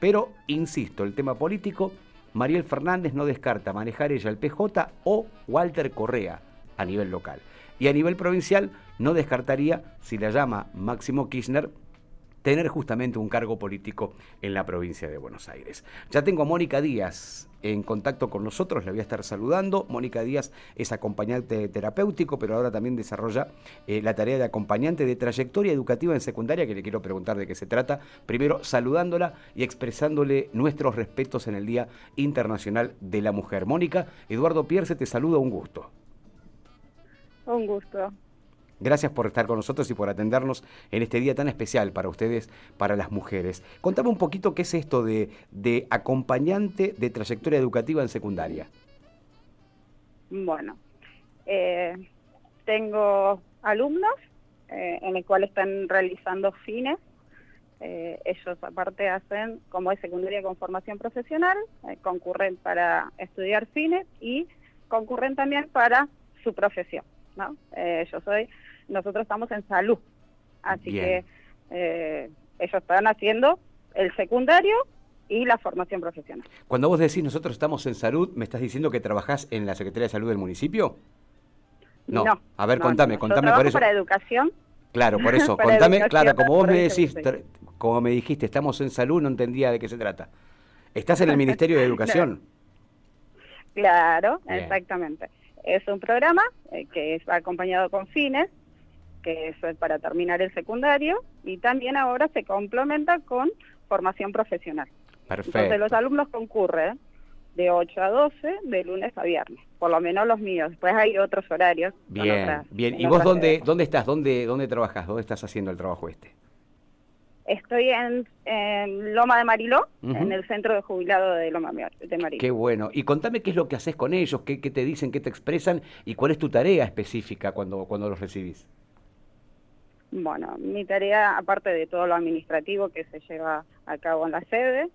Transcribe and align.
Pero, 0.00 0.32
insisto, 0.46 1.04
el 1.04 1.14
tema 1.14 1.34
político, 1.34 1.92
Mariel 2.32 2.64
Fernández 2.64 3.12
no 3.12 3.26
descarta 3.26 3.72
manejar 3.72 4.12
ella 4.12 4.30
el 4.30 4.38
PJ 4.38 4.90
o 5.04 5.26
Walter 5.46 5.90
Correa 5.90 6.40
a 6.76 6.84
nivel 6.84 7.10
local. 7.10 7.40
Y 7.78 7.88
a 7.88 7.92
nivel 7.92 8.16
provincial 8.16 8.70
no 8.98 9.14
descartaría, 9.14 9.96
si 10.00 10.18
la 10.18 10.30
llama 10.30 10.66
Máximo 10.74 11.28
Kirchner, 11.28 11.70
tener 12.42 12.68
justamente 12.68 13.18
un 13.18 13.28
cargo 13.28 13.58
político 13.58 14.14
en 14.42 14.54
la 14.54 14.64
provincia 14.64 15.08
de 15.08 15.18
Buenos 15.18 15.48
Aires. 15.48 15.84
Ya 16.10 16.22
tengo 16.22 16.42
a 16.42 16.46
Mónica 16.46 16.80
Díaz 16.80 17.48
en 17.62 17.82
contacto 17.82 18.30
con 18.30 18.42
nosotros, 18.42 18.84
le 18.84 18.90
voy 18.90 19.00
a 19.00 19.02
estar 19.02 19.22
saludando. 19.22 19.86
Mónica 19.88 20.22
Díaz 20.22 20.52
es 20.76 20.92
acompañante 20.92 21.68
terapéutico, 21.68 22.38
pero 22.38 22.56
ahora 22.56 22.70
también 22.70 22.96
desarrolla 22.96 23.48
eh, 23.86 24.00
la 24.02 24.14
tarea 24.14 24.38
de 24.38 24.44
acompañante 24.44 25.04
de 25.04 25.16
trayectoria 25.16 25.72
educativa 25.72 26.14
en 26.14 26.20
secundaria, 26.20 26.66
que 26.66 26.74
le 26.74 26.82
quiero 26.82 27.02
preguntar 27.02 27.36
de 27.36 27.46
qué 27.46 27.54
se 27.54 27.66
trata. 27.66 28.00
Primero, 28.26 28.64
saludándola 28.64 29.34
y 29.54 29.62
expresándole 29.62 30.48
nuestros 30.52 30.96
respetos 30.96 31.48
en 31.48 31.54
el 31.54 31.66
Día 31.66 31.88
Internacional 32.16 32.94
de 33.00 33.20
la 33.20 33.32
Mujer. 33.32 33.66
Mónica, 33.66 34.06
Eduardo 34.28 34.64
Pierce 34.64 34.94
te 34.94 35.06
saluda, 35.06 35.38
un 35.38 35.50
gusto. 35.50 35.90
Un 37.46 37.66
gusto. 37.66 38.12
Gracias 38.80 39.12
por 39.12 39.26
estar 39.26 39.46
con 39.46 39.56
nosotros 39.56 39.90
y 39.90 39.94
por 39.94 40.08
atendernos 40.08 40.64
en 40.90 41.02
este 41.02 41.20
día 41.20 41.34
tan 41.34 41.48
especial 41.48 41.92
para 41.92 42.08
ustedes, 42.08 42.48
para 42.78 42.96
las 42.96 43.12
mujeres. 43.12 43.62
Contame 43.82 44.08
un 44.08 44.16
poquito 44.16 44.54
qué 44.54 44.62
es 44.62 44.72
esto 44.72 45.04
de, 45.04 45.28
acompañante 45.90 46.94
de 46.96 47.10
trayectoria 47.10 47.58
educativa 47.58 48.00
en 48.00 48.08
secundaria. 48.08 48.66
Bueno, 50.30 50.78
eh, 51.44 51.94
tengo 52.64 53.42
alumnos 53.62 54.14
eh, 54.68 54.98
en 55.02 55.16
el 55.16 55.24
cual 55.26 55.44
están 55.44 55.88
realizando 55.88 56.52
fines. 56.64 56.98
Eh, 57.80 58.18
ellos 58.24 58.58
aparte 58.62 59.08
hacen, 59.08 59.60
como 59.68 59.92
es 59.92 60.00
secundaria 60.00 60.42
con 60.42 60.56
formación 60.56 60.96
profesional, 60.98 61.56
concurren 62.02 62.56
para 62.56 63.12
estudiar 63.18 63.66
fines 63.66 64.06
y 64.20 64.46
concurren 64.88 65.34
también 65.34 65.68
para 65.68 66.08
su 66.42 66.54
profesión. 66.54 67.04
¿No? 67.48 67.56
yo 68.04 68.20
soy 68.20 68.48
nosotros 68.90 69.22
estamos 69.22 69.50
en 69.50 69.66
salud. 69.66 69.98
Así 70.62 70.90
que 70.92 71.24
eh, 71.70 72.30
ellos 72.58 72.74
están 72.74 73.06
haciendo 73.06 73.58
el 73.94 74.14
secundario 74.16 74.76
y 75.28 75.44
la 75.44 75.58
formación 75.58 76.00
profesional. 76.00 76.46
Cuando 76.68 76.88
vos 76.88 76.98
decís 76.98 77.22
nosotros 77.22 77.52
estamos 77.52 77.86
en 77.86 77.94
salud, 77.94 78.30
¿me 78.34 78.44
estás 78.44 78.60
diciendo 78.60 78.90
que 78.90 79.00
trabajás 79.00 79.48
en 79.50 79.64
la 79.64 79.74
Secretaría 79.74 80.04
de 80.04 80.10
Salud 80.10 80.28
del 80.28 80.38
municipio? 80.38 80.96
No. 82.06 82.24
a 82.56 82.66
ver, 82.66 82.80
contame, 82.80 83.18
contame 83.18 83.52
por 83.52 83.66
eso. 83.66 83.78
para 83.78 83.90
educación. 83.90 84.52
Claro, 84.92 85.18
por 85.18 85.34
eso, 85.36 85.56
contame, 85.56 86.00
claro, 86.08 86.34
como 86.34 86.56
vos 86.56 86.66
me 86.66 86.80
decís, 86.80 87.14
como 87.78 88.00
me 88.00 88.10
dijiste, 88.10 88.46
estamos 88.46 88.80
en 88.80 88.90
salud, 88.90 89.22
no 89.22 89.28
entendía 89.28 89.70
de 89.70 89.78
qué 89.78 89.88
se 89.88 89.96
trata. 89.96 90.28
¿Estás 90.92 91.20
en 91.20 91.30
el 91.30 91.36
Ministerio 91.36 91.78
de 91.78 91.84
Educación? 91.86 92.40
Claro, 93.74 94.40
exactamente. 94.48 95.30
Es 95.64 95.86
un 95.88 96.00
programa 96.00 96.42
eh, 96.72 96.86
que 96.92 97.16
es 97.16 97.28
acompañado 97.28 97.90
con 97.90 98.06
fines 98.08 98.50
que 99.22 99.48
es 99.48 99.76
para 99.76 99.98
terminar 99.98 100.42
el 100.42 100.52
secundario, 100.54 101.22
y 101.44 101.58
también 101.58 101.96
ahora 101.96 102.28
se 102.28 102.44
complementa 102.44 103.18
con 103.20 103.50
formación 103.88 104.32
profesional. 104.32 104.88
Perfecto. 105.28 105.58
Entonces 105.58 105.78
los 105.78 105.92
alumnos 105.92 106.28
concurren 106.28 106.98
de 107.54 107.70
8 107.70 108.02
a 108.02 108.08
12, 108.10 108.56
de 108.64 108.84
lunes 108.84 109.16
a 109.16 109.22
viernes, 109.22 109.60
por 109.78 109.90
lo 109.90 110.00
menos 110.00 110.26
los 110.26 110.38
míos. 110.38 110.70
Después 110.70 110.94
hay 110.94 111.18
otros 111.18 111.48
horarios. 111.50 111.94
Bien, 112.08 112.62
bien. 112.70 113.00
¿Y 113.00 113.06
vos 113.06 113.22
dónde, 113.22 113.60
dónde 113.64 113.84
estás? 113.84 114.06
¿Dónde, 114.06 114.46
¿Dónde 114.46 114.68
trabajas? 114.68 115.06
¿Dónde 115.06 115.20
estás 115.20 115.42
haciendo 115.44 115.70
el 115.70 115.76
trabajo 115.76 116.08
este? 116.08 116.32
Estoy 117.50 117.90
en, 117.90 118.28
Loma 119.12 119.36
de 119.36 119.42
Mariló, 119.42 119.88
en 120.04 120.30
el 120.30 120.46
centro 120.46 120.72
de 120.72 120.82
jubilado 120.82 121.34
de 121.34 121.50
Loma 121.50 121.72
de 121.72 122.18
Mariló. 122.18 122.40
Qué 122.40 122.52
bueno. 122.52 122.90
Y 122.92 123.02
contame 123.02 123.42
qué 123.42 123.50
es 123.50 123.56
lo 123.56 123.66
que 123.66 123.74
haces 123.74 123.96
con 123.96 124.14
ellos, 124.14 124.42
qué, 124.42 124.60
qué 124.60 124.70
te 124.70 124.84
dicen, 124.84 125.10
qué 125.10 125.18
te 125.18 125.30
expresan 125.30 125.82
y 126.04 126.14
cuál 126.14 126.30
es 126.30 126.38
tu 126.38 126.48
tarea 126.48 126.84
específica 126.84 127.50
cuando, 127.50 127.86
cuando 127.86 128.08
los 128.08 128.20
recibís. 128.20 128.68
Bueno, 130.12 130.58
mi 130.58 130.84
tarea, 130.84 131.36
aparte 131.38 131.70
de 131.70 131.88
todo 131.88 132.06
lo 132.06 132.14
administrativo 132.14 132.90
que 132.90 133.02
se 133.06 133.18
lleva 133.28 133.64
a 133.84 133.98
cabo 133.98 134.26
en 134.26 134.32
la 134.32 134.42
sede, 134.42 134.88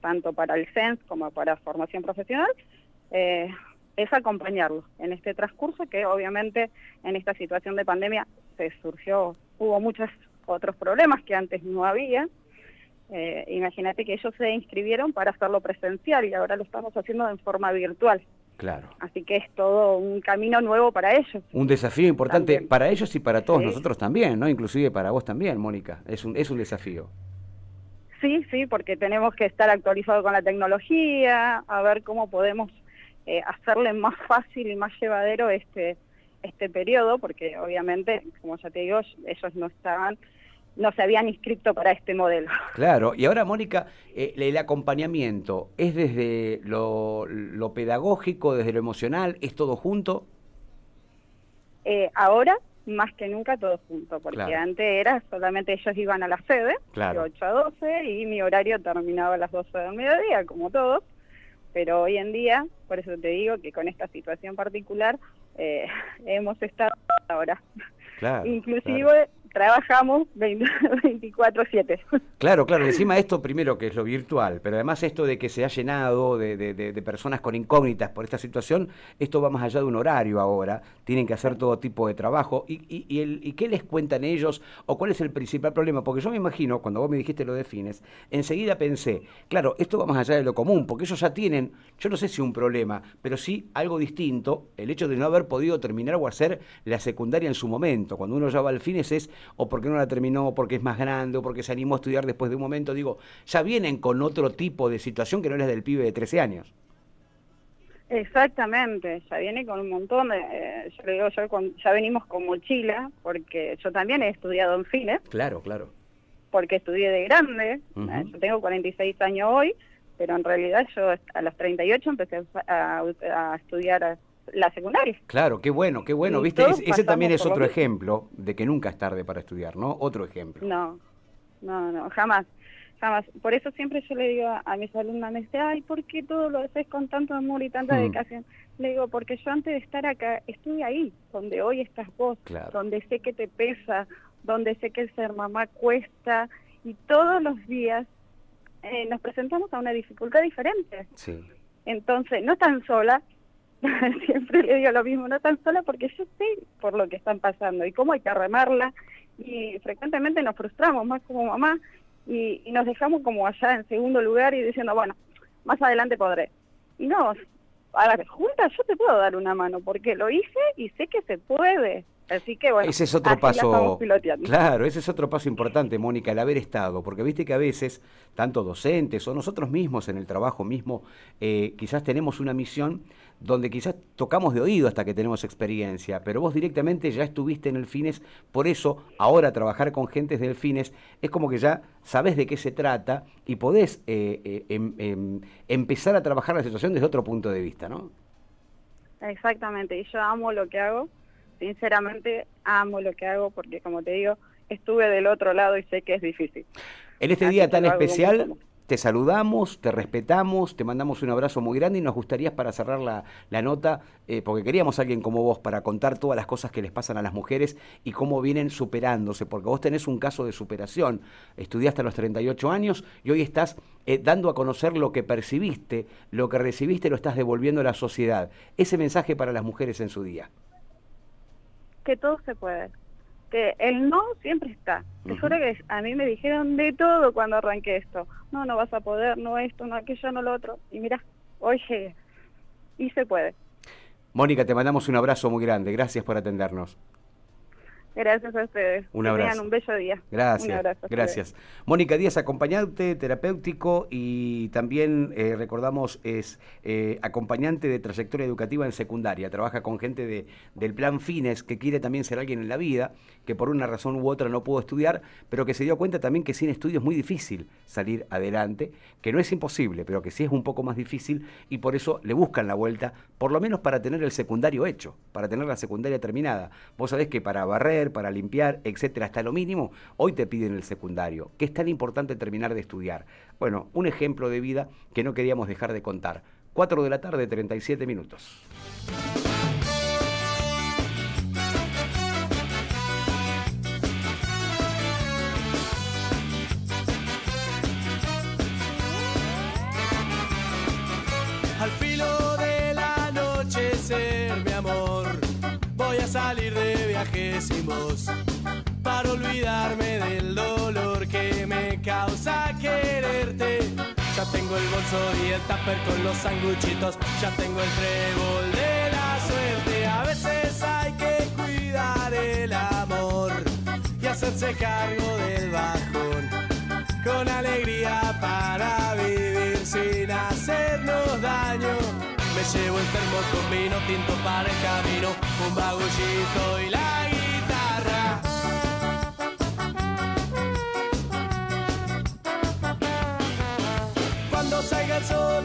tanto 0.00 0.32
para 0.32 0.54
el 0.54 0.66
CENS 0.72 1.00
como 1.08 1.30
para 1.30 1.56
formación 1.56 2.02
profesional, 2.02 2.50
eh, 3.10 3.50
es 3.98 4.10
acompañarlos 4.14 4.84
en 4.98 5.12
este 5.12 5.34
transcurso 5.34 5.84
que 5.84 6.06
obviamente 6.06 6.70
en 7.04 7.16
esta 7.16 7.34
situación 7.34 7.76
de 7.76 7.84
pandemia 7.84 8.26
se 8.56 8.72
surgió, 8.80 9.36
hubo 9.58 9.78
muchos 9.78 10.08
otros 10.52 10.76
problemas 10.76 11.22
que 11.24 11.34
antes 11.34 11.62
no 11.62 11.84
había. 11.84 12.28
Eh, 13.10 13.44
imagínate 13.48 14.04
que 14.04 14.14
ellos 14.14 14.34
se 14.36 14.50
inscribieron 14.50 15.12
para 15.12 15.30
hacerlo 15.30 15.60
presencial 15.60 16.24
y 16.26 16.34
ahora 16.34 16.56
lo 16.56 16.62
estamos 16.62 16.94
haciendo 16.96 17.28
en 17.28 17.38
forma 17.38 17.72
virtual. 17.72 18.22
Claro. 18.58 18.88
Así 18.98 19.22
que 19.22 19.36
es 19.36 19.50
todo 19.54 19.98
un 19.98 20.20
camino 20.20 20.60
nuevo 20.60 20.90
para 20.90 21.14
ellos. 21.14 21.42
Un 21.52 21.68
desafío 21.68 22.08
importante 22.08 22.60
para 22.60 22.88
ellos 22.88 23.14
y 23.14 23.20
para 23.20 23.42
todos 23.42 23.62
nosotros 23.62 23.96
también, 23.96 24.38
¿no? 24.38 24.48
Inclusive 24.48 24.90
para 24.90 25.12
vos 25.12 25.24
también, 25.24 25.58
Mónica. 25.58 26.00
Es 26.08 26.24
un, 26.24 26.36
es 26.36 26.50
un 26.50 26.58
desafío. 26.58 27.08
Sí, 28.20 28.44
sí, 28.50 28.66
porque 28.66 28.96
tenemos 28.96 29.32
que 29.34 29.44
estar 29.44 29.70
actualizados 29.70 30.24
con 30.24 30.32
la 30.32 30.42
tecnología, 30.42 31.62
a 31.68 31.82
ver 31.82 32.02
cómo 32.02 32.28
podemos 32.28 32.68
eh, 33.26 33.42
hacerle 33.46 33.92
más 33.92 34.16
fácil 34.26 34.66
y 34.66 34.74
más 34.74 34.92
llevadero 35.00 35.50
este, 35.50 35.96
este 36.42 36.68
periodo, 36.68 37.18
porque 37.18 37.56
obviamente, 37.58 38.24
como 38.40 38.56
ya 38.56 38.70
te 38.70 38.80
digo, 38.80 39.00
ellos 39.24 39.54
no 39.54 39.66
estaban 39.66 40.18
no 40.78 40.92
se 40.92 41.02
habían 41.02 41.28
inscrito 41.28 41.74
para 41.74 41.92
este 41.92 42.14
modelo. 42.14 42.48
Claro, 42.74 43.12
y 43.14 43.26
ahora 43.26 43.44
Mónica, 43.44 43.88
eh, 44.14 44.34
el 44.36 44.56
acompañamiento, 44.56 45.70
¿es 45.76 45.94
desde 45.94 46.60
lo, 46.64 47.26
pedagógico, 47.74 48.54
desde 48.54 48.72
lo 48.72 48.78
emocional, 48.78 49.36
es 49.40 49.54
todo 49.54 49.76
junto? 49.76 50.24
Eh, 51.84 52.10
ahora, 52.14 52.56
más 52.86 53.12
que 53.14 53.28
nunca, 53.28 53.56
todo 53.56 53.80
junto, 53.88 54.20
porque 54.20 54.54
antes 54.54 54.86
era 54.86 55.22
solamente 55.30 55.72
ellos 55.72 55.96
iban 55.96 56.22
a 56.22 56.28
la 56.28 56.38
sede, 56.46 56.76
de 56.94 57.18
8 57.18 57.44
a 57.44 57.50
12, 57.50 58.04
y 58.04 58.26
mi 58.26 58.40
horario 58.40 58.80
terminaba 58.80 59.34
a 59.34 59.38
las 59.38 59.50
12 59.50 59.76
del 59.76 59.94
mediodía, 59.94 60.44
como 60.46 60.70
todos, 60.70 61.02
pero 61.72 62.02
hoy 62.02 62.18
en 62.18 62.32
día, 62.32 62.66
por 62.86 62.98
eso 62.98 63.12
te 63.20 63.28
digo 63.28 63.58
que 63.58 63.72
con 63.72 63.88
esta 63.88 64.06
situación 64.08 64.54
particular, 64.54 65.18
eh, 65.56 65.86
hemos 66.26 66.60
estado 66.62 66.92
ahora. 67.28 67.60
Claro, 68.18 68.46
Inclusive 68.46 69.28
trabajamos 69.52 70.28
24/7. 70.36 72.00
Claro, 72.38 72.66
claro, 72.66 72.86
encima 72.86 73.18
esto 73.18 73.42
primero 73.42 73.78
que 73.78 73.88
es 73.88 73.96
lo 73.96 74.04
virtual, 74.04 74.60
pero 74.62 74.76
además 74.76 75.02
esto 75.02 75.26
de 75.26 75.38
que 75.38 75.48
se 75.48 75.64
ha 75.64 75.68
llenado 75.68 76.38
de, 76.38 77.02
personas 77.04 77.40
con 77.40 77.56
incógnitas 77.56 78.10
por 78.10 78.24
esta 78.24 78.38
situación, 78.38 78.88
esto 79.18 79.40
va 79.40 79.50
más 79.50 79.64
allá 79.64 79.80
de 79.80 79.86
un 79.86 79.96
horario 79.96 80.38
ahora, 80.40 80.82
tienen 81.02 81.26
que 81.26 81.34
hacer 81.34 81.56
todo 81.56 81.80
tipo 81.80 82.06
de 82.06 82.14
trabajo. 82.14 82.64
¿Y, 82.68 83.06
y, 83.08 83.20
el, 83.20 83.40
¿Y 83.42 83.54
qué 83.54 83.66
les 83.66 83.82
cuentan 83.82 84.22
ellos 84.22 84.62
o 84.86 84.96
cuál 84.96 85.10
es 85.10 85.20
el 85.20 85.32
principal 85.32 85.72
problema? 85.72 86.04
Porque 86.04 86.20
yo 86.20 86.30
me 86.30 86.36
imagino, 86.36 86.80
cuando 86.80 87.00
vos 87.00 87.10
me 87.10 87.16
dijiste 87.16 87.44
lo 87.44 87.54
de 87.54 87.64
fines, 87.64 88.04
enseguida 88.30 88.78
pensé, 88.78 89.22
claro, 89.48 89.74
esto 89.78 89.98
va 89.98 90.06
más 90.06 90.18
allá 90.18 90.36
de 90.36 90.44
lo 90.44 90.54
común, 90.54 90.86
porque 90.86 91.04
ellos 91.04 91.18
ya 91.18 91.34
tienen, 91.34 91.72
yo 91.98 92.08
no 92.08 92.16
sé 92.16 92.28
si 92.28 92.40
un 92.40 92.52
problema, 92.52 93.02
pero 93.20 93.36
sí 93.36 93.68
algo 93.74 93.98
distinto, 93.98 94.68
el 94.76 94.90
hecho 94.90 95.08
de 95.08 95.16
no 95.16 95.24
haber 95.24 95.48
podido 95.48 95.80
terminar 95.80 96.14
o 96.14 96.28
hacer 96.28 96.60
la 96.84 97.00
secundaria 97.00 97.48
en 97.48 97.54
su 97.54 97.68
momento. 97.68 98.16
Cuando 98.16 98.36
uno 98.36 98.48
ya 98.48 98.60
va 98.60 98.70
al 98.70 98.80
fines 98.80 99.12
es 99.12 99.30
o 99.56 99.68
porque 99.68 99.88
no 99.88 99.96
la 99.96 100.06
terminó, 100.06 100.54
porque 100.54 100.76
es 100.76 100.82
más 100.82 100.98
grande, 100.98 101.38
o 101.38 101.42
porque 101.42 101.62
se 101.62 101.72
animó 101.72 101.94
a 101.94 101.98
estudiar 101.98 102.26
después 102.26 102.50
de 102.50 102.56
un 102.56 102.62
momento, 102.62 102.94
digo, 102.94 103.18
ya 103.46 103.62
vienen 103.62 103.98
con 103.98 104.22
otro 104.22 104.50
tipo 104.50 104.88
de 104.88 104.98
situación 104.98 105.42
que 105.42 105.48
no 105.48 105.56
es 105.56 105.66
del 105.66 105.82
pibe 105.82 106.04
de 106.04 106.12
13 106.12 106.40
años. 106.40 106.74
Exactamente, 108.10 109.22
ya 109.30 109.38
viene 109.38 109.66
con 109.66 109.80
un 109.80 109.90
montón 109.90 110.30
de, 110.30 110.38
eh, 110.38 110.90
yo 110.96 111.02
le 111.04 111.12
digo, 111.12 111.28
ya 111.84 111.92
venimos 111.92 112.24
con 112.24 112.46
mochila, 112.46 113.10
porque 113.22 113.76
yo 113.82 113.92
también 113.92 114.22
he 114.22 114.30
estudiado 114.30 114.76
en 114.76 114.86
fines. 114.86 115.20
Claro, 115.28 115.60
claro. 115.60 115.90
Porque 116.50 116.76
estudié 116.76 117.10
de 117.10 117.24
grande, 117.24 117.80
eh, 117.96 118.24
yo 118.32 118.38
tengo 118.38 118.60
46 118.62 119.20
años 119.20 119.50
hoy, 119.52 119.74
pero 120.16 120.36
en 120.36 120.42
realidad 120.42 120.86
yo 120.96 121.10
a 121.34 121.42
los 121.42 121.54
38 121.56 122.08
empecé 122.08 122.42
a, 122.66 123.02
a 123.02 123.56
estudiar 123.56 124.18
la 124.54 124.70
secundaria. 124.72 125.18
Claro, 125.26 125.60
qué 125.60 125.70
bueno, 125.70 126.04
qué 126.04 126.12
bueno. 126.12 126.40
¿Viste? 126.40 126.64
ese 126.86 127.04
también 127.04 127.32
es 127.32 127.44
otro 127.44 127.64
ejemplo 127.64 128.28
de 128.32 128.54
que 128.54 128.66
nunca 128.66 128.88
es 128.90 128.98
tarde 128.98 129.24
para 129.24 129.40
estudiar, 129.40 129.76
¿no? 129.76 129.96
Otro 130.00 130.24
ejemplo. 130.24 130.66
No, 130.66 130.98
no, 131.60 131.92
no, 131.92 132.10
jamás. 132.10 132.46
Jamás. 133.00 133.24
Por 133.42 133.54
eso 133.54 133.70
siempre 133.72 134.02
yo 134.08 134.16
le 134.16 134.28
digo 134.28 134.48
a, 134.64 134.76
mis 134.76 134.94
alumnas, 134.96 135.32
me 135.32 135.42
dice, 135.42 135.58
ay, 135.58 135.82
¿por 135.82 136.02
qué 136.04 136.22
todo 136.22 136.50
lo 136.50 136.58
haces 136.58 136.86
con 136.88 137.06
tanto 137.06 137.34
amor 137.34 137.62
y 137.62 137.70
tanta 137.70 137.94
mm. 137.94 137.98
dedicación? 137.98 138.44
Le 138.78 138.90
digo, 138.90 139.08
porque 139.08 139.36
yo 139.36 139.50
antes 139.50 139.72
de 139.72 139.78
estar 139.78 140.04
acá, 140.04 140.42
estuve 140.46 140.82
ahí, 140.82 141.12
donde 141.32 141.62
hoy 141.62 141.80
estás 141.80 142.08
vos, 142.16 142.38
donde 142.72 143.00
sé 143.08 143.20
que 143.20 143.32
te 143.32 143.46
pesa, 143.46 144.08
donde 144.42 144.74
sé 144.76 144.90
que 144.90 145.02
el 145.02 145.14
ser 145.14 145.32
mamá 145.32 145.66
cuesta, 145.68 146.48
y 146.84 146.94
todos 147.06 147.42
los 147.42 147.56
días 147.66 148.06
eh, 148.82 149.06
nos 149.08 149.20
presentamos 149.20 149.72
a 149.72 149.78
una 149.78 149.92
dificultad 149.92 150.42
diferente. 150.42 151.06
Sí. 151.14 151.40
Entonces, 151.84 152.44
no 152.44 152.56
tan 152.56 152.84
sola, 152.84 153.22
siempre 154.26 154.62
le 154.62 154.76
digo 154.76 154.90
lo 154.90 155.04
mismo, 155.04 155.28
no 155.28 155.38
tan 155.40 155.62
sola 155.62 155.82
porque 155.82 156.08
yo 156.16 156.24
sé 156.36 156.44
por 156.80 156.94
lo 156.94 157.08
que 157.08 157.16
están 157.16 157.38
pasando 157.38 157.84
y 157.84 157.92
cómo 157.92 158.12
hay 158.12 158.20
que 158.20 158.34
remarla 158.34 158.92
y 159.38 159.78
frecuentemente 159.80 160.42
nos 160.42 160.56
frustramos 160.56 161.06
más 161.06 161.22
como 161.22 161.44
mamá 161.44 161.78
y, 162.26 162.60
nos 162.72 162.84
dejamos 162.86 163.22
como 163.22 163.46
allá 163.46 163.74
en 163.74 163.88
segundo 163.88 164.20
lugar 164.20 164.52
y 164.54 164.62
diciendo, 164.62 164.94
bueno, 164.94 165.14
más 165.64 165.80
adelante 165.80 166.18
podré. 166.18 166.50
Y 166.98 167.06
no, 167.06 167.32
a 167.94 168.16
ver, 168.16 168.26
juntas 168.26 168.72
yo 168.76 168.84
te 168.84 168.96
puedo 168.96 169.16
dar 169.16 169.34
una 169.34 169.54
mano 169.54 169.80
porque 169.80 170.14
lo 170.14 170.28
hice 170.28 170.60
y 170.76 170.90
sé 170.90 171.06
que 171.06 171.22
se 171.22 171.38
puede. 171.38 172.04
Así 172.30 172.56
que 172.56 172.72
bueno, 172.72 172.90
ese 172.90 173.04
es 173.04 173.14
otro 173.14 173.38
paso. 173.38 173.98
Claro, 174.44 174.84
ese 174.84 174.98
es 174.98 175.08
otro 175.08 175.30
paso 175.30 175.48
importante, 175.48 175.98
Mónica, 175.98 176.32
el 176.32 176.38
haber 176.38 176.58
estado, 176.58 177.02
porque 177.02 177.22
viste 177.22 177.44
que 177.44 177.54
a 177.54 177.58
veces, 177.58 178.02
tanto 178.34 178.62
docentes 178.62 179.26
o 179.28 179.34
nosotros 179.34 179.70
mismos 179.70 180.08
en 180.08 180.18
el 180.18 180.26
trabajo 180.26 180.62
mismo, 180.62 181.02
eh, 181.40 181.74
quizás 181.78 182.04
tenemos 182.04 182.38
una 182.40 182.52
misión 182.52 183.02
donde 183.40 183.70
quizás 183.70 183.94
tocamos 184.16 184.52
de 184.52 184.60
oído 184.60 184.88
hasta 184.88 185.04
que 185.04 185.14
tenemos 185.14 185.44
experiencia, 185.44 186.22
pero 186.24 186.40
vos 186.40 186.54
directamente 186.54 187.10
ya 187.12 187.22
estuviste 187.22 187.68
en 187.68 187.76
el 187.76 187.86
Fines, 187.86 188.20
por 188.52 188.66
eso 188.66 189.04
ahora 189.16 189.52
trabajar 189.52 189.92
con 189.92 190.08
gentes 190.08 190.40
del 190.40 190.54
Fines 190.54 190.92
es 191.22 191.30
como 191.30 191.48
que 191.48 191.58
ya 191.58 191.82
sabes 192.02 192.36
de 192.36 192.46
qué 192.46 192.56
se 192.56 192.72
trata 192.72 193.24
y 193.46 193.56
podés 193.56 194.02
eh, 194.06 194.40
eh, 194.44 194.64
em, 194.68 194.94
em, 194.98 195.40
empezar 195.68 196.16
a 196.16 196.22
trabajar 196.22 196.56
la 196.56 196.64
situación 196.64 196.92
desde 196.92 197.06
otro 197.06 197.22
punto 197.22 197.50
de 197.50 197.60
vista, 197.60 197.88
¿no? 197.88 198.10
Exactamente, 199.20 199.98
y 199.98 200.04
yo 200.04 200.20
amo 200.20 200.52
lo 200.52 200.68
que 200.68 200.78
hago, 200.78 201.08
sinceramente 201.58 202.46
amo 202.64 203.00
lo 203.00 203.12
que 203.12 203.26
hago 203.26 203.50
porque 203.50 203.80
como 203.80 204.02
te 204.02 204.12
digo, 204.12 204.38
estuve 204.68 205.08
del 205.08 205.26
otro 205.26 205.52
lado 205.52 205.78
y 205.78 205.82
sé 205.84 206.02
que 206.02 206.14
es 206.14 206.22
difícil. 206.22 206.66
En 207.20 207.30
este 207.30 207.48
día 207.48 207.68
tan 207.68 207.84
especial, 207.84 208.56
te 208.88 208.96
saludamos, 208.96 209.82
te 209.82 209.92
respetamos, 209.92 210.74
te 210.74 210.82
mandamos 210.82 211.22
un 211.22 211.28
abrazo 211.28 211.60
muy 211.60 211.78
grande 211.78 211.98
y 211.98 212.02
nos 212.02 212.14
gustaría 212.14 212.56
para 212.56 212.72
cerrar 212.72 213.00
la, 213.00 213.62
nota, 213.62 214.00
eh, 214.28 214.40
porque 214.40 214.64
queríamos 214.64 214.98
a 214.98 215.02
alguien 215.02 215.20
como 215.20 215.42
vos 215.42 215.58
para 215.58 215.82
contar 215.82 216.16
todas 216.16 216.36
las 216.36 216.46
cosas 216.46 216.70
que 216.70 216.80
les 216.80 216.90
pasan 216.90 217.18
a 217.18 217.22
las 217.22 217.34
mujeres 217.34 217.76
y 218.02 218.12
cómo 218.12 218.40
vienen 218.40 218.70
superándose, 218.70 219.44
porque 219.44 219.68
vos 219.68 219.82
tenés 219.82 220.08
un 220.08 220.18
caso 220.18 220.46
de 220.46 220.52
superación, 220.52 221.20
estudiaste 221.58 222.00
a 222.00 222.04
los 222.04 222.14
38 222.14 222.70
años 222.70 223.04
y 223.24 223.30
hoy 223.30 223.42
estás 223.42 223.76
eh, 224.06 224.16
dando 224.16 224.48
a 224.48 224.54
conocer 224.54 224.96
lo 224.96 225.12
que 225.12 225.22
percibiste, 225.22 226.06
lo 226.30 226.48
que 226.48 226.56
recibiste 226.56 227.10
lo 227.10 227.16
estás 227.16 227.36
devolviendo 227.36 227.82
a 227.82 227.84
la 227.84 227.92
sociedad. 227.92 228.50
Ese 228.78 228.96
mensaje 228.96 229.36
para 229.36 229.52
las 229.52 229.64
mujeres 229.64 230.00
en 230.00 230.08
su 230.08 230.22
día. 230.22 230.48
Que 232.08 232.16
todo 232.16 232.40
se 232.46 232.54
puede 232.54 232.88
que 233.50 233.74
el 233.78 234.08
no 234.08 234.22
siempre 234.40 234.70
está. 234.70 235.04
Te 235.24 235.36
juro 235.38 235.56
que 235.58 235.76
a 235.88 236.00
mí 236.00 236.14
me 236.14 236.24
dijeron 236.24 236.76
de 236.76 236.92
todo 236.94 237.32
cuando 237.32 237.56
arranqué 237.56 237.96
esto. 237.96 238.26
No, 238.50 238.64
no 238.64 238.76
vas 238.76 238.92
a 238.94 239.00
poder, 239.00 239.36
no 239.36 239.58
esto, 239.58 239.86
no 239.86 239.94
aquello, 239.94 240.32
no 240.32 240.40
lo 240.40 240.54
otro. 240.54 240.78
Y 240.90 241.00
mira, 241.00 241.22
hoy 241.60 241.80
Y 242.96 243.10
se 243.10 243.26
puede. 243.26 243.54
Mónica, 244.32 244.64
te 244.64 244.74
mandamos 244.74 245.08
un 245.08 245.16
abrazo 245.16 245.50
muy 245.50 245.64
grande. 245.64 245.92
Gracias 245.92 246.24
por 246.24 246.36
atendernos. 246.36 246.96
Gracias 248.14 248.54
a 248.54 248.64
ustedes. 248.64 249.06
Un 249.12 249.26
abrazo. 249.26 249.50
Tengan 249.50 249.64
un 249.64 249.70
bello 249.70 249.96
día. 249.96 250.22
Gracias. 250.30 250.98
gracias. 251.08 251.54
Mónica 251.86 252.16
Díaz, 252.16 252.36
acompañante 252.36 253.14
terapéutico 253.14 254.08
y 254.10 254.68
también 254.68 255.32
eh, 255.36 255.54
recordamos 255.56 256.20
es 256.24 256.58
eh, 256.82 257.18
acompañante 257.22 257.88
de 257.88 257.98
trayectoria 257.98 258.46
educativa 258.46 258.86
en 258.86 258.92
secundaria. 258.92 259.50
Trabaja 259.50 259.82
con 259.82 259.98
gente 259.98 260.26
de, 260.26 260.46
del 260.74 260.94
plan 260.94 261.20
Fines 261.20 261.62
que 261.62 261.78
quiere 261.78 262.00
también 262.00 262.24
ser 262.24 262.38
alguien 262.38 262.60
en 262.60 262.68
la 262.68 262.76
vida, 262.76 263.12
que 263.44 263.54
por 263.54 263.68
una 263.68 263.86
razón 263.86 264.16
u 264.16 264.28
otra 264.28 264.48
no 264.48 264.64
pudo 264.64 264.80
estudiar, 264.80 265.22
pero 265.48 265.64
que 265.64 265.74
se 265.74 265.84
dio 265.84 265.96
cuenta 265.96 266.18
también 266.20 266.44
que 266.44 266.54
sin 266.54 266.70
estudio 266.70 266.98
es 266.98 267.04
muy 267.04 267.14
difícil 267.14 267.68
salir 267.86 268.26
adelante, 268.30 268.92
que 269.22 269.32
no 269.32 269.38
es 269.38 269.50
imposible, 269.52 270.04
pero 270.04 270.22
que 270.22 270.30
sí 270.30 270.44
es 270.44 270.50
un 270.50 270.62
poco 270.62 270.82
más 270.82 270.96
difícil 270.96 271.46
y 271.68 271.78
por 271.78 271.94
eso 271.94 272.20
le 272.22 272.34
buscan 272.34 272.66
la 272.66 272.74
vuelta, 272.74 273.12
por 273.38 273.52
lo 273.52 273.60
menos 273.60 273.80
para 273.80 274.02
tener 274.02 274.22
el 274.22 274.32
secundario 274.32 274.86
hecho, 274.86 275.16
para 275.32 275.48
tener 275.48 275.66
la 275.66 275.76
secundaria 275.76 276.20
terminada. 276.20 276.70
Vos 276.96 277.10
sabés 277.10 277.28
que 277.28 277.40
para 277.40 277.64
barrer, 277.64 278.07
para 278.10 278.30
limpiar, 278.30 278.80
etcétera, 278.84 279.26
hasta 279.26 279.42
lo 279.42 279.52
mínimo, 279.52 279.90
hoy 280.16 280.32
te 280.32 280.46
piden 280.46 280.74
el 280.74 280.82
secundario, 280.82 281.50
que 281.58 281.64
es 281.64 281.72
tan 281.72 281.88
importante 281.88 282.36
terminar 282.36 282.74
de 282.74 282.80
estudiar. 282.80 283.26
Bueno, 283.58 283.88
un 283.92 284.06
ejemplo 284.06 284.48
de 284.48 284.60
vida 284.60 284.88
que 285.14 285.24
no 285.24 285.34
queríamos 285.34 285.68
dejar 285.68 285.92
de 285.92 286.02
contar. 286.02 286.42
4 286.72 287.02
de 287.02 287.10
la 287.10 287.20
tarde, 287.20 287.46
37 287.46 288.06
minutos. 288.06 288.62
Al 301.80 301.90
filo 301.90 302.56
del 302.56 302.98
anochecer, 302.98 304.64
mi 304.64 304.72
amor, 304.72 305.26
voy 305.96 306.16
a 306.18 306.26
salir 306.26 306.67
para 309.02 309.32
olvidarme 309.32 310.18
del 310.18 310.54
dolor 310.54 311.26
que 311.26 311.66
me 311.66 312.00
causa 312.00 312.72
quererte. 312.80 313.80
Ya 314.36 314.44
tengo 314.52 314.76
el 314.76 314.86
bolso 314.88 315.18
y 315.42 315.52
el 315.52 315.60
tupper 315.62 315.98
con 316.06 316.22
los 316.22 316.36
sanguchitos, 316.36 317.18
ya 317.42 317.50
tengo 317.56 317.80
el 317.80 317.90
trébol 317.98 318.72
de 318.72 319.10
la 319.10 319.38
suerte. 319.48 320.06
A 320.06 320.22
veces 320.22 320.82
hay 320.82 321.12
que 321.14 321.48
cuidar 321.56 322.32
el 322.32 322.72
amor 322.72 323.52
y 324.22 324.26
hacerse 324.26 324.74
cargo 324.74 325.36
del 325.38 325.70
bajón. 325.72 326.50
Con 327.24 327.48
alegría 327.48 328.38
para 328.40 329.14
vivir 329.14 329.78
sin 329.84 330.30
hacernos 330.30 331.42
daño. 331.42 332.17
Llevo 332.74 332.98
el 332.98 333.06
termo 333.06 333.38
con 333.50 333.70
vino 333.70 333.96
tinto 334.06 334.34
para 334.44 334.68
el 334.68 334.76
camino, 334.82 335.28
un 335.66 335.74
bagullito 335.74 336.80
y 336.86 336.90
la 336.90 337.08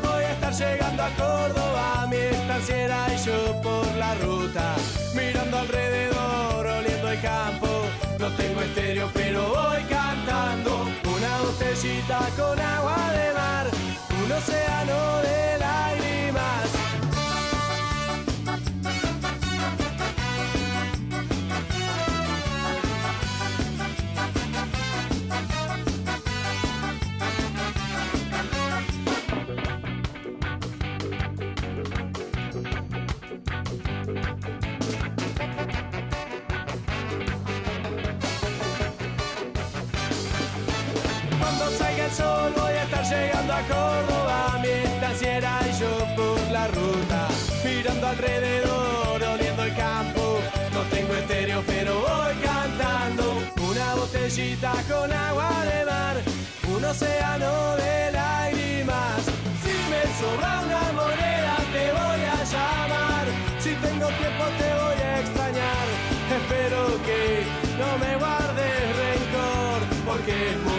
voy 0.02 0.24
a 0.24 0.32
estar 0.32 0.54
llegando 0.54 1.04
a 1.04 1.10
Córdoba, 1.10 2.08
mi 2.10 2.18
estanciera 2.18 3.08
y 3.14 3.18
yo 3.26 3.62
por 3.62 3.86
la 3.96 4.16
ruta, 4.16 4.76
mirando 5.16 5.58
alrededor, 5.58 6.66
oliendo 6.66 7.10
el 7.10 7.22
campo. 7.22 7.68
No 8.20 8.30
tengo 8.32 8.62
estéreo, 8.62 9.10
pero 9.14 9.50
voy 9.50 9.84
cantando 9.90 10.88
una 11.16 11.38
botellita 11.42 12.20
con 12.38 12.60
agua 12.60 13.12
de 13.12 13.34
mar, 13.34 13.68
un 14.24 14.32
océano 14.32 15.13
llegando 43.02 43.54
a 43.54 43.62
Córdoba, 43.62 44.60
mi 44.62 44.70
estanciera 44.70 45.60
y 45.68 45.80
yo 45.80 46.16
por 46.16 46.40
la 46.52 46.68
ruta, 46.68 47.28
mirando 47.64 48.08
alrededor, 48.08 49.24
oliendo 49.24 49.64
el 49.64 49.76
campo. 49.76 50.40
No 50.74 50.82
tengo 50.84 51.14
estéreo, 51.16 51.64
pero 51.66 51.94
voy 52.00 52.36
cantando 52.44 53.42
una 53.70 53.96
botellita 53.96 54.74
con 54.90 55.12
agua 55.12 55.66
de 55.66 55.86
mar, 55.86 56.16
un 56.76 56.86
océano 56.86 57.76
de 57.76 58.12
lágrimas. 58.12 59.22
Si 59.64 59.76
me 59.92 60.02
sobra 60.20 60.62
una 60.66 60.84
moneda, 60.94 61.56
te 61.74 61.92
voy 61.92 62.22
a 62.36 62.44
llamar. 62.54 63.26
Si 63.60 63.72
tengo 63.76 64.08
tiempo, 64.22 64.44
te 64.60 64.70
voy 64.82 65.00
a 65.02 65.20
extrañar. 65.20 65.86
Espero 66.38 66.80
que 67.08 67.44
no 67.80 67.98
me 67.98 68.16
guardes 68.18 68.78
rencor, 69.04 69.80
porque 70.06 70.73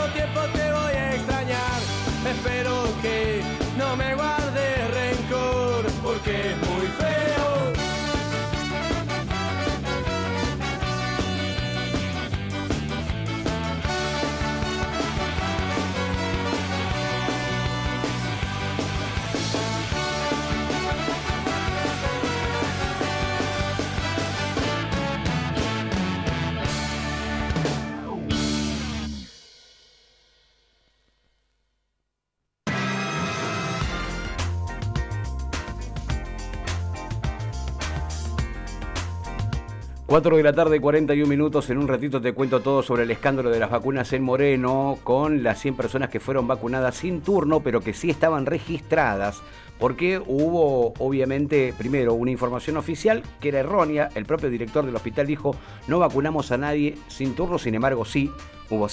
Tengo 0.00 0.12
tiempo, 0.14 0.40
te 0.54 0.72
voy 0.72 0.92
a 0.92 1.14
extrañar. 1.14 1.80
Espero 2.26 2.84
que 3.02 3.42
no 3.76 3.96
me 3.96 4.14
guardes 4.14 4.39
4 40.10 40.38
de 40.38 40.42
la 40.42 40.52
tarde, 40.52 40.80
41 40.80 41.28
minutos. 41.28 41.70
En 41.70 41.78
un 41.78 41.86
ratito 41.86 42.20
te 42.20 42.32
cuento 42.32 42.58
todo 42.58 42.82
sobre 42.82 43.04
el 43.04 43.12
escándalo 43.12 43.48
de 43.48 43.60
las 43.60 43.70
vacunas 43.70 44.12
en 44.12 44.24
Moreno, 44.24 44.98
con 45.04 45.44
las 45.44 45.60
100 45.60 45.76
personas 45.76 46.08
que 46.08 46.18
fueron 46.18 46.48
vacunadas 46.48 46.96
sin 46.96 47.20
turno, 47.20 47.60
pero 47.60 47.80
que 47.80 47.94
sí 47.94 48.10
estaban 48.10 48.44
registradas. 48.44 49.40
Porque 49.78 50.20
hubo, 50.26 50.94
obviamente, 50.98 51.72
primero 51.78 52.14
una 52.14 52.32
información 52.32 52.76
oficial 52.76 53.22
que 53.40 53.50
era 53.50 53.60
errónea. 53.60 54.08
El 54.16 54.26
propio 54.26 54.50
director 54.50 54.84
del 54.84 54.96
hospital 54.96 55.28
dijo: 55.28 55.54
no 55.86 56.00
vacunamos 56.00 56.50
a 56.50 56.58
nadie 56.58 56.98
sin 57.06 57.36
turno, 57.36 57.60
sin 57.60 57.76
embargo, 57.76 58.04
sí 58.04 58.32
hubo 58.68 58.88